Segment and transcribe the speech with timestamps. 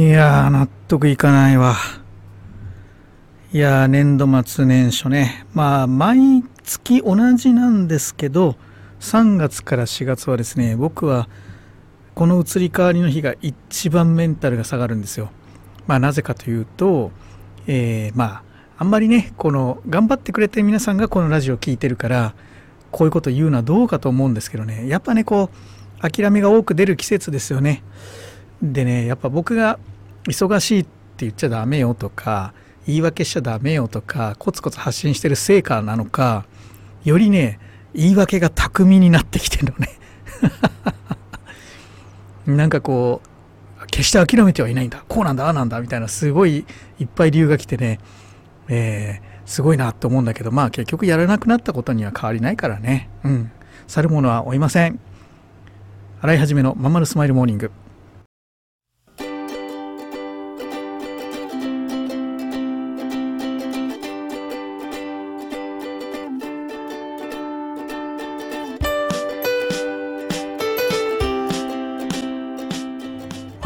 [0.00, 1.76] いやー、納得いかないわ。
[3.52, 5.44] いやー、年度末年初ね。
[5.52, 8.56] まあ、毎月同じなんですけど、
[9.00, 11.28] 3月から4月はですね、僕は
[12.14, 15.32] この移り変わりの日が一番メンタルが下がるんですよ。
[15.86, 17.10] まあ、なぜかというと、
[17.66, 18.42] えー、まあ、
[18.78, 22.34] あんまりね、この、頑張ってくれて皆さんがこのラジオを聴いてるから、
[22.90, 27.82] こういうこと言うのはどうかと思うんですけどね、やっぱね、こう、諦めが多く出る季節ですよね。
[28.62, 29.78] でねやっぱ僕が
[30.24, 30.90] 忙しいって
[31.20, 32.52] 言っちゃダメよとか
[32.86, 36.44] 言い訳しちゃダメよとかコツコツ発信してる成果なのか
[37.04, 37.58] よりね
[37.94, 39.88] 言い訳が巧みになってきてるのね。
[42.46, 45.04] なんかこう決して諦めてはいないんだ。
[45.08, 46.64] こうなんだああなんだみたいなすごい
[46.98, 47.98] いっぱい理由が来てね、
[48.68, 53.08] えー、すごいなと思うんだけどまあ結局やらなくなったことには変わりないからね。
[53.24, 53.50] うん。
[53.88, 55.00] 去る者は追いません。
[56.20, 57.72] 洗い始めのまんまるスマイルモーニング。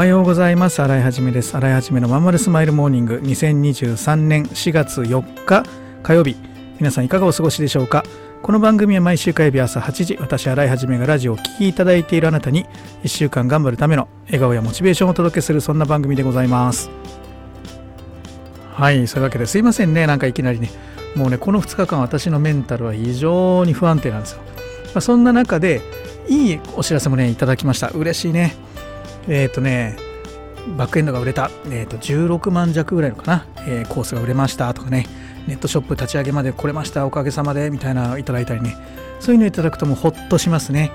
[0.05, 0.83] はようございます。
[0.83, 1.57] 洗いはじめです。
[1.57, 5.65] 洗いはじめのまんまるスマイルモーニング2023年4月4日
[6.03, 6.37] 火曜日。
[6.79, 8.05] 皆さんいかがお過ごしでしょうか？
[8.43, 12.67] この番組は毎週火曜日朝8時、私洗いはじめがラジオを聴きいただいているあなたに
[13.03, 16.91] 1週間頑張るための笑顔やモチベーションをお届けするそんな番組でございます。
[18.75, 20.07] はい、そういうわけですいませんね。
[20.07, 20.69] なんかいきなりね。
[21.17, 24.43] もうね、この2日間私のメンタルは非常に不安定なんですよ。
[24.89, 25.81] まあ、そんな中で、
[26.29, 27.89] いいお知らせもね、いただきました。
[27.89, 28.55] 嬉しいね。
[29.29, 29.97] えっ、ー、とね、
[30.77, 35.07] バックエンドが売れた、えー、と16万弱ぐらいのかな、えー、コースが売れましたとかね、
[35.47, 38.77] ネットショップ立ち上げまで来れました、おかげさまでみたいなのいただいたりね、
[39.21, 40.91] そういうのいただくともうほっとしますね。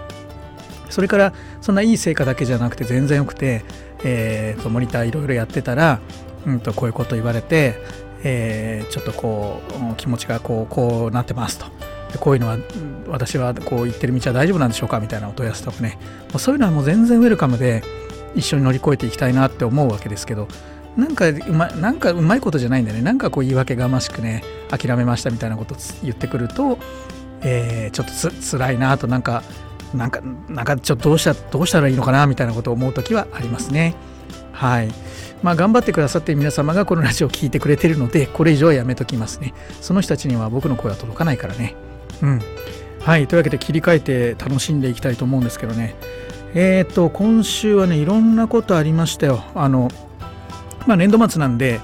[0.89, 3.63] それから、そんないい成果だけじゃなくて全然よくて、
[4.03, 5.99] えー、とモニターいろいろやってたら、
[6.45, 7.75] うんとこういうこと言われて、
[8.23, 11.65] えー、ちょっとこう気持ちがこうこうなってますと。
[12.11, 12.57] でこういうのは
[13.07, 15.99] 私はこう言ってる道は大丈夫なんでしょうかみたいなお問い合わせとかね、
[16.37, 17.83] そういうのはもう全然ウェルカムで、
[18.35, 20.47] 一緒に乗り越えていきたいなって思うわけですけど
[20.97, 23.03] なんかうまなんかうまいことじゃないんだよね。
[23.03, 26.77] なんかこう言い訳がましくね諦めましたみたいなこと言ってくると、
[27.41, 29.43] えー、ちょっとつ辛いなとなんか
[29.93, 33.95] なんかなんかちょっとどうしたどうしたらいいのかなみたいなことを思う時はありますね。
[34.51, 34.89] はい。
[35.41, 39.53] まあ頑張ってくださっている皆様がこのラジオを聴いてくれてるのでこれ以上はやめときますね。
[39.79, 41.75] その人たちには僕の声は届かないからね。
[42.21, 42.41] うん。
[42.99, 43.27] はい。
[43.27, 45.95] というわけで切り替えて楽しんでいきたいと思うんですけどね。
[46.55, 49.43] えっ、ー、と、今週はね、いろんなことありましたよ。
[49.55, 49.89] あの、
[50.87, 51.79] まあ、年度末なんで、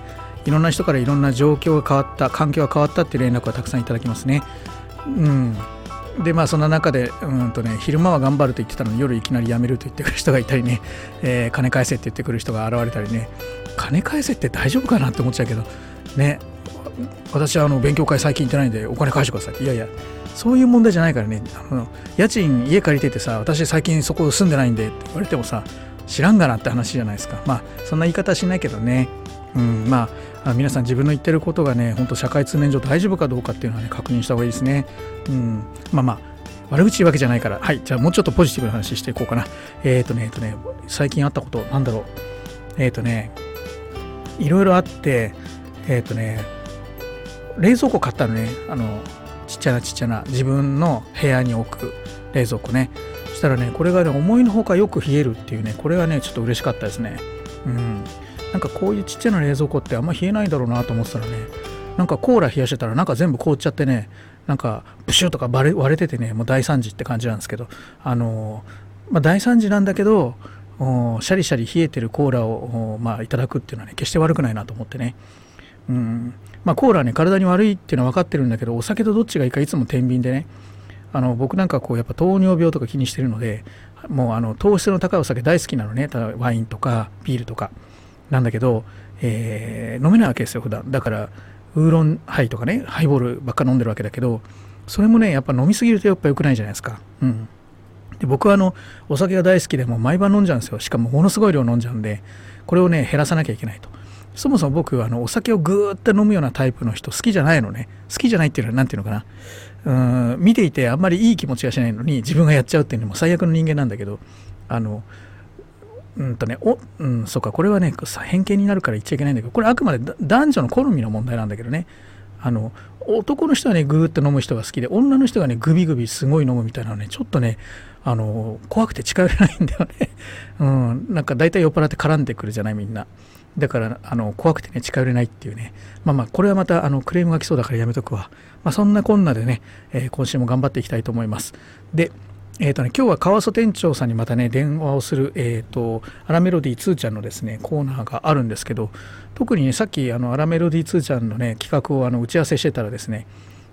[0.46, 4.42] いろんな人からいろんな状況が変わった、環境が変わったっていう連絡はたくさんいただきますね。
[5.06, 5.56] うん。
[6.24, 10.82] で、まあ、そんな中で、うんとね、昼間は頑張ると言ってたのに、夜いきなり辞めると言ってくる人がいたりね、
[11.22, 13.30] えー、金返せって言ってくる人が現れたりね、
[13.76, 15.64] 金返せって大丈夫かなって思っちゃうけど、
[16.16, 16.40] ね、
[17.34, 19.88] 私はあの勉強会最近行ってないんで、お金返してください、いやいや、
[20.36, 21.42] そういう問題じゃないからね。
[21.72, 21.88] あの
[22.18, 25.64] 家賃家借りててさ私最近そこ住んでないんでって言われてもさ
[26.06, 27.42] 知らんがなって話じゃないですか。
[27.46, 29.08] まあそんな言い方しないけどね。
[29.56, 30.10] うんま
[30.44, 34.86] あ皆さん自分の言ってることがね本当社会通念上大丈夫かどうかっていうのはね確認した方がいいですね。
[35.30, 35.64] うん
[35.94, 36.20] まあまあ
[36.70, 37.60] 悪口言うわけじゃないから。
[37.62, 39.46] はいじゃあもうちょっとポジティブな話していこうかな。
[39.84, 40.56] えっ、ー、とねえっ、ー、とね
[40.88, 42.04] 最近あったことなんだろう。
[42.78, 43.32] えっ、ー、とね
[44.38, 45.34] いろいろあって
[45.88, 46.44] えっ、とね
[47.58, 48.50] 冷蔵庫買ったのね。
[48.70, 49.00] あの
[49.66, 51.94] ちゃなちっちゃな自分の部屋に置く
[52.34, 52.90] 冷蔵庫ね。
[53.30, 57.20] そしたらねこれがね思いのほかよく冷えるっていうねこれがねちょっと嬉しかったですね。
[57.66, 58.04] うん。
[58.54, 61.32] なんかこういうちっちゃな冷蔵庫ってあんま冷えないだろうなと思ってたらね
[61.98, 64.10] なんかコーラ冷やしてたらなんか全部凍っちゃってね
[64.48, 67.68] なんかブシューとか割れててねもう大惨事って感じなんですけど。
[68.04, 68.64] あの
[69.12, 70.36] まあ、大惨事なんだけど
[70.80, 75.16] シャリシャリ冷えてるコーラを、まあ、いただくっていうのはね決して悪くないなと思ってね。
[75.90, 76.34] うん。
[76.64, 80.48] まあ、コーラはね体に悪いっていうのは分かってるんだけどお酒とどっちがいいかいつも天秤でね。
[81.14, 83.64] あの僕なんかこうやっぱ糖尿病とか気にしてるので
[84.10, 86.08] もうあの糖質の高いお酒大好きなのね。
[86.10, 87.72] ただワインとかビールとか。
[88.30, 88.84] なんだけど、
[89.22, 90.90] えー、飲めないわけですよ普段。
[90.92, 91.30] だから
[91.76, 94.42] ウーロンハイとかねハイボールばっか飲んでるわけだけど
[94.88, 97.00] それもねやっぱ飲みすぎるとやっぱ良くないじゃないですか。
[97.22, 97.48] うん。
[98.20, 98.74] で僕はあの
[99.10, 100.80] お酒が大好きでも毎晩飲んじゃうんですよ。
[100.80, 102.24] しかもものすごい量飲んじゃうんで
[102.66, 103.90] これをね減らさなきゃいけないと。
[104.36, 107.88] そもそも僕あのお酒をぐーっと飲むようなタイプの人好きじゃないのね。
[108.10, 109.26] 好きじゃないっていうのは何ていうのかな。
[109.86, 114.20] うん見ていてあんまりいい気持ちがしないのに自分がやっちゃうっていうのも最悪の人間なんだけど。
[114.68, 115.04] あの
[116.18, 117.94] うんとねおうんそうかこれはね
[118.24, 121.86] 偏見になるから言っちゃいけないんだけどこれあくまで男女の好みの問題なんだけどね。
[122.42, 122.72] あの
[123.08, 127.58] 男の人はねグーッと飲む人が好きで女の人がねグビグビすごい飲むみたいなのねちょっとね
[128.04, 130.10] あの怖くて近寄れないんだよね。
[130.60, 133.08] うんなんか大体酔っ払って絡んでくるじゃないみんな。
[133.58, 135.74] だからあの怖くてね近寄れないっていうね。
[136.04, 138.30] まあまあこれはまたあのクレームが来そうだからやめとくわ。
[138.64, 139.62] まあそんなこんなでね、
[139.94, 141.54] えー、今週も頑張っていきたいと思います。
[141.94, 142.12] で
[142.58, 148.92] えーとね、今日は川曽店長さんにまたね電話をする、えーと、アラメロディー2ちゃんのですねコーナーがあるんですけど
[149.34, 153.28] 特に、ね、さっきあのアラメロディー2ちゃんのね企画をあの打ち合わせしてたらですね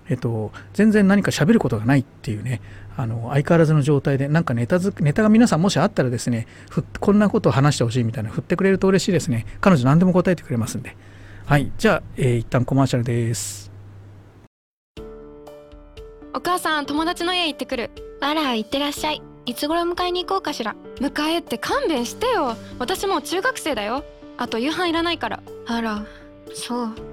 [0.09, 2.61] えっ、ー、と、全然何か喋ることがないっていうね
[2.95, 6.47] あの相変わらずの状態でなんかネタずネタが皆さんもしあったらですね
[6.99, 9.45] こんなことを話してほしいみたいな振ってくれると嬉しいですね。
[9.61, 10.95] 彼女何でも答えてくれますんで。
[11.45, 13.71] はいじゃあ、えー、一旦コマーシャルです。
[16.35, 17.91] お母さん友達の家行ってくる。
[18.21, 19.21] あら行ってらっしゃい。
[19.45, 20.75] いつ頃迎えに行こうかしら。
[20.99, 22.55] 迎えって勘弁してよ。
[22.79, 24.03] 私もう中学生だよ。
[24.37, 25.43] あと夕飯いらないから。
[25.67, 26.05] あら
[26.53, 27.12] そう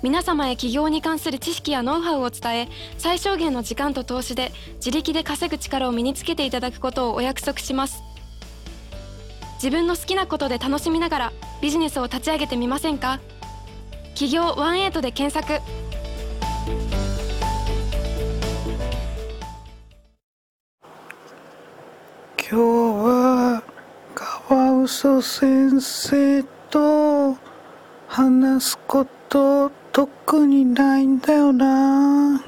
[0.00, 2.68] 皆様へ起業に関する知識やノウハウを伝え
[2.98, 8.02] 最小限の時間と投資で自力で稼ぐ力を身につけていただくことをお約束します。
[9.54, 13.18] 自分の好きなことで楽しみながらビジネスを立ち上げてみませんか？
[14.14, 15.60] 企業18で検索。
[22.50, 23.62] 今日は
[24.14, 27.36] 川嘘先生と
[28.06, 32.42] 話すこと特にないんだよな。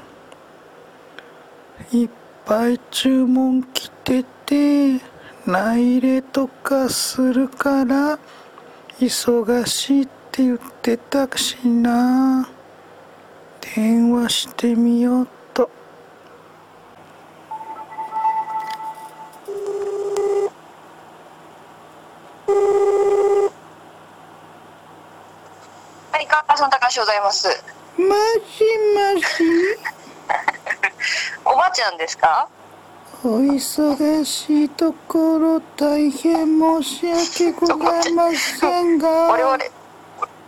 [1.91, 2.09] いっ
[2.45, 5.01] ぱい注文来てて
[5.45, 8.19] 内入れとかするから
[8.99, 12.49] 忙しいって言ってたしな。
[13.75, 15.40] 電話してみようって
[26.91, 27.47] さん高橋ございます。
[27.97, 28.63] もし
[29.15, 29.77] もし。
[31.45, 32.47] おばあちゃんですか？
[33.23, 39.31] お忙しいところ大変申し訳ございませんが。
[39.31, 39.71] オレオレ。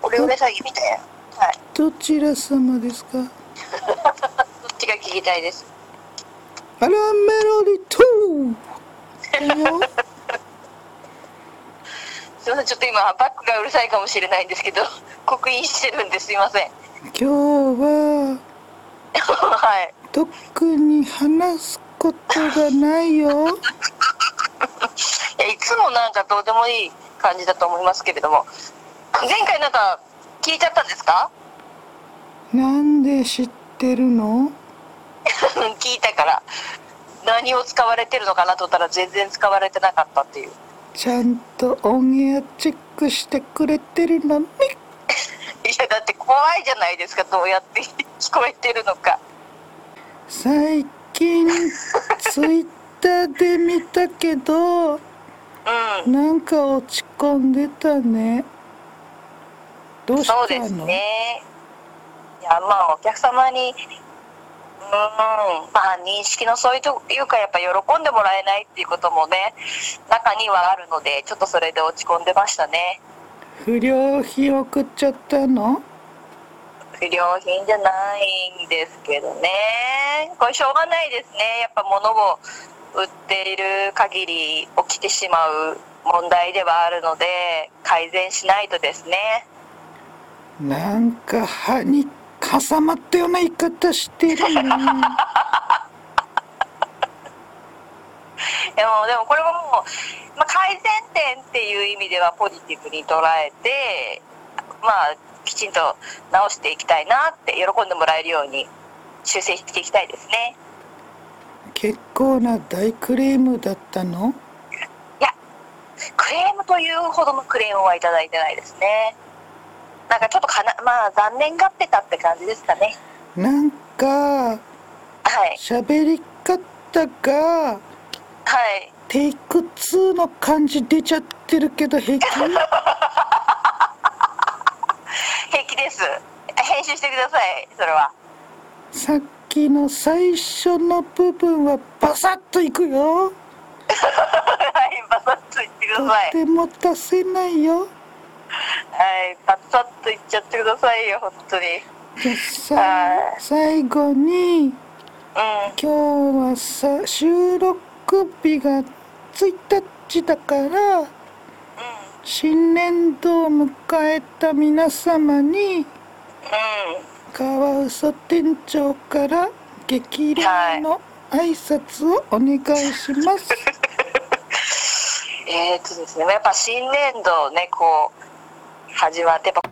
[0.02, 0.92] オレオレ詐欺みたい
[1.38, 1.46] な。
[1.46, 1.60] はい。
[1.74, 3.12] どちら様ですか。
[3.14, 3.28] どっ
[4.78, 5.66] ちが聞きたいです。
[6.80, 6.96] あらメ
[7.44, 7.98] ロディート
[12.42, 14.82] すみませんちょっと今バックがうるさいかもしれないんですけど
[15.34, 16.68] 刻印してるんですいません。
[17.06, 18.38] 今日は
[19.18, 19.94] はい。
[20.12, 23.48] 特に話すことがないよ。
[23.50, 23.52] い
[25.42, 28.46] やいつもなんかどうでもいい感じだと思いますけれども。
[29.22, 30.00] 前回なんか
[30.44, 31.32] 聞いちゃったんですか？
[32.54, 34.52] なんで知ってるの？
[35.80, 36.44] 聞いたから。
[37.26, 40.52] 何を使われてるのかなと思ったら全然使われてなかったっていう。
[40.94, 44.38] ちゃんとオンエアチェックしてくれてるの？
[44.40, 44.46] に
[45.66, 47.82] いやだって怖いじゃないですかどうやって
[48.20, 49.20] 聞こえてるのか。
[50.28, 51.48] 最近
[52.20, 52.68] ツイッ
[53.02, 55.00] ターで見たけど、う
[56.08, 58.44] ん、なんか落ち込んでたね。
[60.06, 60.40] どうしたの？
[60.40, 61.44] そうですね。
[62.42, 63.76] いやまあお客様に
[64.82, 65.34] うん。
[65.74, 67.68] まあ認識のそういうというかやっぱ喜
[68.00, 69.54] んでもらえないっていうこともね
[70.10, 73.02] 中にはあるのでちょっとそれで落ち込んでましたね
[73.66, 75.82] 不良品送っちゃったの？
[77.00, 79.50] 不良品じゃないんですけどね。
[80.38, 81.40] これしょうがないですね。
[81.62, 82.40] やっぱ物を
[82.94, 85.38] 売っている限り起きてしま
[85.72, 89.46] う問題ではあるので改善しないとですね。
[90.60, 92.08] なんか歯に
[92.40, 94.62] 挟まったような言い方してるね
[98.76, 104.22] でもでもこれはもう、まあ、改善点っていう意味ではポジティブに捉えて
[104.82, 105.16] まあ
[105.46, 105.96] きちんと
[106.32, 108.68] 直していきたいなって喜んでもらえるように
[109.24, 110.56] 修正していきたいですね。
[111.74, 114.34] 結構な大クレームだったの？
[115.20, 115.30] いや
[116.16, 119.16] クレームというほどのクレームはいただいてないですね。
[120.10, 122.96] なんかちょっとかなまあ残念がってたって感じですかね。
[123.36, 124.58] なんかは
[125.48, 125.58] い。
[125.58, 127.80] 喋り方が
[128.46, 128.92] はい。
[129.08, 132.26] テイク2の感じ出ちゃってるけど平気？
[135.52, 136.02] 平気です。
[136.56, 138.12] 編集してくださいそれは。
[138.92, 143.32] さっきの最初の部分はバサッといくよ。
[143.32, 146.32] はいバサッと言ってくとださい。
[146.32, 147.80] ても出せないよ。
[147.80, 151.66] はいバサッと言っちゃってくださいよ本当に。
[152.38, 153.42] さはい。
[153.42, 154.34] 最後に
[154.66, 154.74] うん。
[155.36, 155.88] 今日
[156.52, 157.80] はさ収録
[158.42, 158.84] 日が
[159.34, 159.54] 1
[160.08, 161.08] 日だから
[162.24, 163.70] 新年度を迎
[164.02, 165.86] えた皆様にうん
[167.34, 169.50] カワウソ店長から
[169.88, 171.02] 激励の
[171.32, 173.56] 挨拶をお願いします。
[175.48, 179.72] え、っとですねやっぱ新年度ねこう始まってやっぱ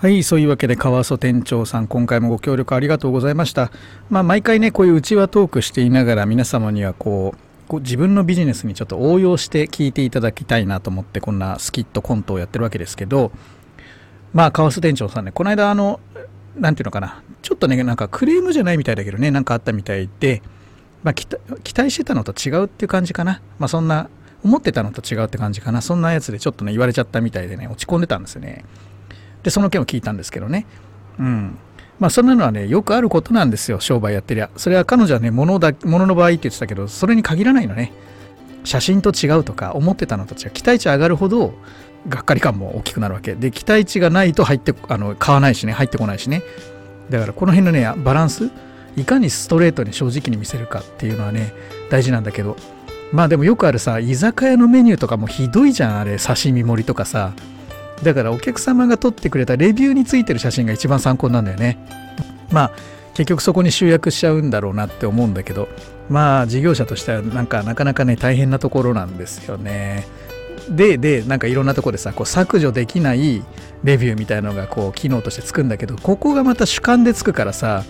[0.00, 3.72] はい、そういうわけで川曽店長さん、今回もご協力ありがとうございました。
[4.10, 7.34] まあ、毎回ね、こういう内輪トークしていながら、皆様にはこ
[7.68, 13.32] う、自分のビジネスにちょっと応用して聞いていただきたいなと思って、こんなスキットコントをやってるわけですけど、
[14.32, 15.98] まあ、川曽店長さんね、この間、あの、
[16.56, 20.42] なんていうのかな、ちょっとね、なんかクレームじゃないみたいだけどね、なんかあったみたいで、
[21.02, 23.42] まあ、期待期待してたのと違うっていう感じかな。
[23.58, 24.08] まあ、そんな、
[24.44, 25.80] 思ってたのと違うって感じかな。
[25.80, 28.64] そんなやつでちょっとね、言われちゃったみたいでね、落ち込んでたんですよね。
[29.48, 30.66] でその件を聞いたんですけどね。
[31.18, 31.56] うん。
[31.98, 34.50] まあそんなのはねよくあることなんですよ商売やってりゃ。
[34.58, 37.92] それは彼女はね物だ物の場合って言ってたけどそれに限らないのね。
[38.64, 40.50] 写真と違うとか思ってたのと違う。
[40.50, 41.54] 期待値上がるほど
[42.10, 43.34] がっかり感も大きくなるわけ。
[43.34, 46.42] で期待値がないと入ってあの買わないしね入ってこないしね。
[47.08, 48.50] だからこの辺のねバランス
[48.96, 51.54] いかにストレートに正直に見せるかっていうのはね
[51.90, 52.54] 大事なんだけど。
[53.10, 56.18] まあでもよくあるさ居酒屋のメニューとかもひどいじゃんあれ。
[56.18, 57.32] 刺身盛りとかさ
[58.02, 61.78] だからお客様が撮ってくれたレビューについてる写真が一番参考なんだよね。
[62.50, 62.70] まあ
[63.14, 65.68] 結局そこに集約しちゃうんだろうなって思うんだけど
[66.08, 70.06] まあ事業者としてはなんかなかなかね大変なところなんですよね。
[70.70, 73.42] ででなんかいろんなとこでさこう削除できない
[73.82, 77.84] レビューみたいのがこう機能としてつくんだけどここがまた主観でつくからさ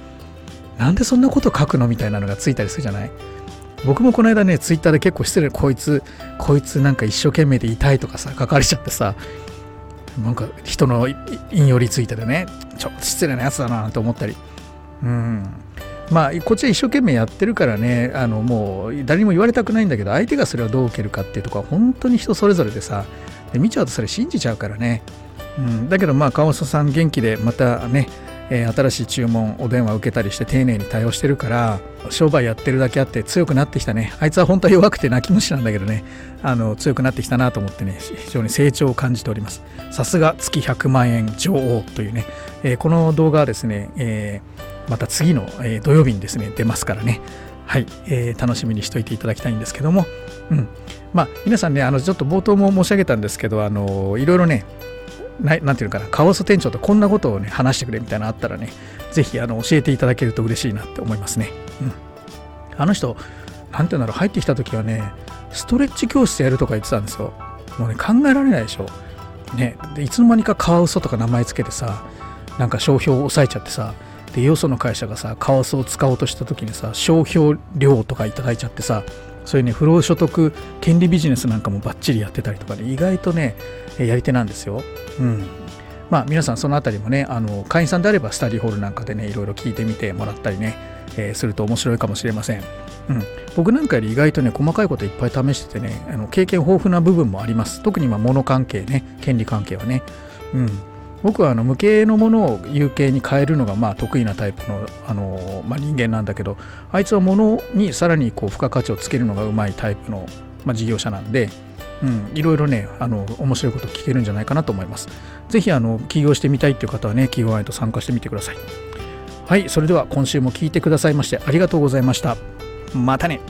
[0.79, 3.11] なんでそんなこと書くのみたいなのがついたりするじゃない？
[3.85, 6.03] 僕もこの間ねツイッターで結構失礼こいつ
[6.38, 9.15] こいつなんか一生懸命で痛いとかさ書かれちゃってさ
[10.23, 11.07] なんか人の
[11.50, 12.47] 引用リツイートでね
[12.79, 14.37] ちょっと失礼なやつだなと思ったり。
[15.03, 15.47] うん。
[16.11, 23.05] まあこっちは一生懸命やってるからねあのもう誰にも言われたくないんだけど相手がそれをどう受けるかっていうとこは本当に人それぞれでさ
[23.53, 25.03] で見ちゃうとそれ信じちゃうからね、
[25.59, 28.09] うん、だけどまあ川本さん元気でまたね
[28.50, 34.12] えー新しい注文お電話受けたりして丁寧に対応してるから商売やってるだけあって強くなってきたね。
[34.21, 36.05] あいつは本当は弱くて泣き虫なんだけどね。
[36.43, 39.62] あの強くなってきたなと思ってね非常に成長を感じております。
[39.90, 42.25] さすが月100万円女王というね、
[42.62, 47.21] えーこの動画はですね、えーまた次の、え土曜日にですね出ますからね。
[47.67, 50.07] はい、えー楽しみにしておいていただきたいんですけども、
[50.50, 50.69] うん、
[51.12, 54.64] まあ皆さんねあのちょっと冒頭も申し上げたんですけどあのいろいろね
[55.40, 58.71] ななんていうのかなカワウソ店長とこんなことをね話してくれみたいなのあったらね
[59.12, 61.92] ぜひあの教えていただけると嬉しいなって思いますね、うん、
[62.76, 63.16] あの人
[63.73, 65.02] なんていうんだろう入ってきた時はね
[65.52, 67.33] ストレッチ教室やるとか言ってたんですよ。
[67.78, 68.87] もうね考えられないでしょ。
[69.54, 72.04] ねでいつの間にかカワウソとか名前つけてさ
[72.59, 73.95] なんか商標を抑えちゃってさ
[74.35, 79.04] でよその会社がさカワウソを使おうとした時にさ商標料とかいただいちゃってさ
[79.49, 80.52] そういうね不労所得
[80.83, 83.57] 権利ビジネスなんかもバッチリやってたりとかね意外とね
[83.99, 84.83] やり手なんですよ。
[85.19, 85.47] うん。
[86.11, 90.76] まあ皆さんそのあたりもねあの会員さんであればスタディホールなんかでねいろいろ聞いてみてもらったりね、
[91.17, 92.62] えーすると面白いかもしれません。
[93.09, 93.23] うん、
[93.57, 97.83] 僕なんかより意外とね細かいこといっぱい試しててねあの経験豊富な部分もあります。
[97.83, 100.02] 特にま物関係ね権利関係はね、
[100.52, 100.69] うん、
[101.23, 106.57] 僕はあの無形のものを有形に変えるのがまあ得意なタイプのあの、まあ、人間なんだけど
[106.93, 110.27] あいつは物にさらにこう付加価値をつけるのがうまいタイプの、
[110.65, 111.51] まあ、事業者なんで、
[112.03, 115.09] うん、いろいろねあの面白いこと聞けるんじゃないかなと思います。
[115.49, 118.57] ぜひあの起業してみたいっていう方はね企業ワンエイト参加してみてください。
[119.47, 122.37] はいそれでは今週も聞いてくださいましてありがとうございました。
[122.95, 123.41] またね。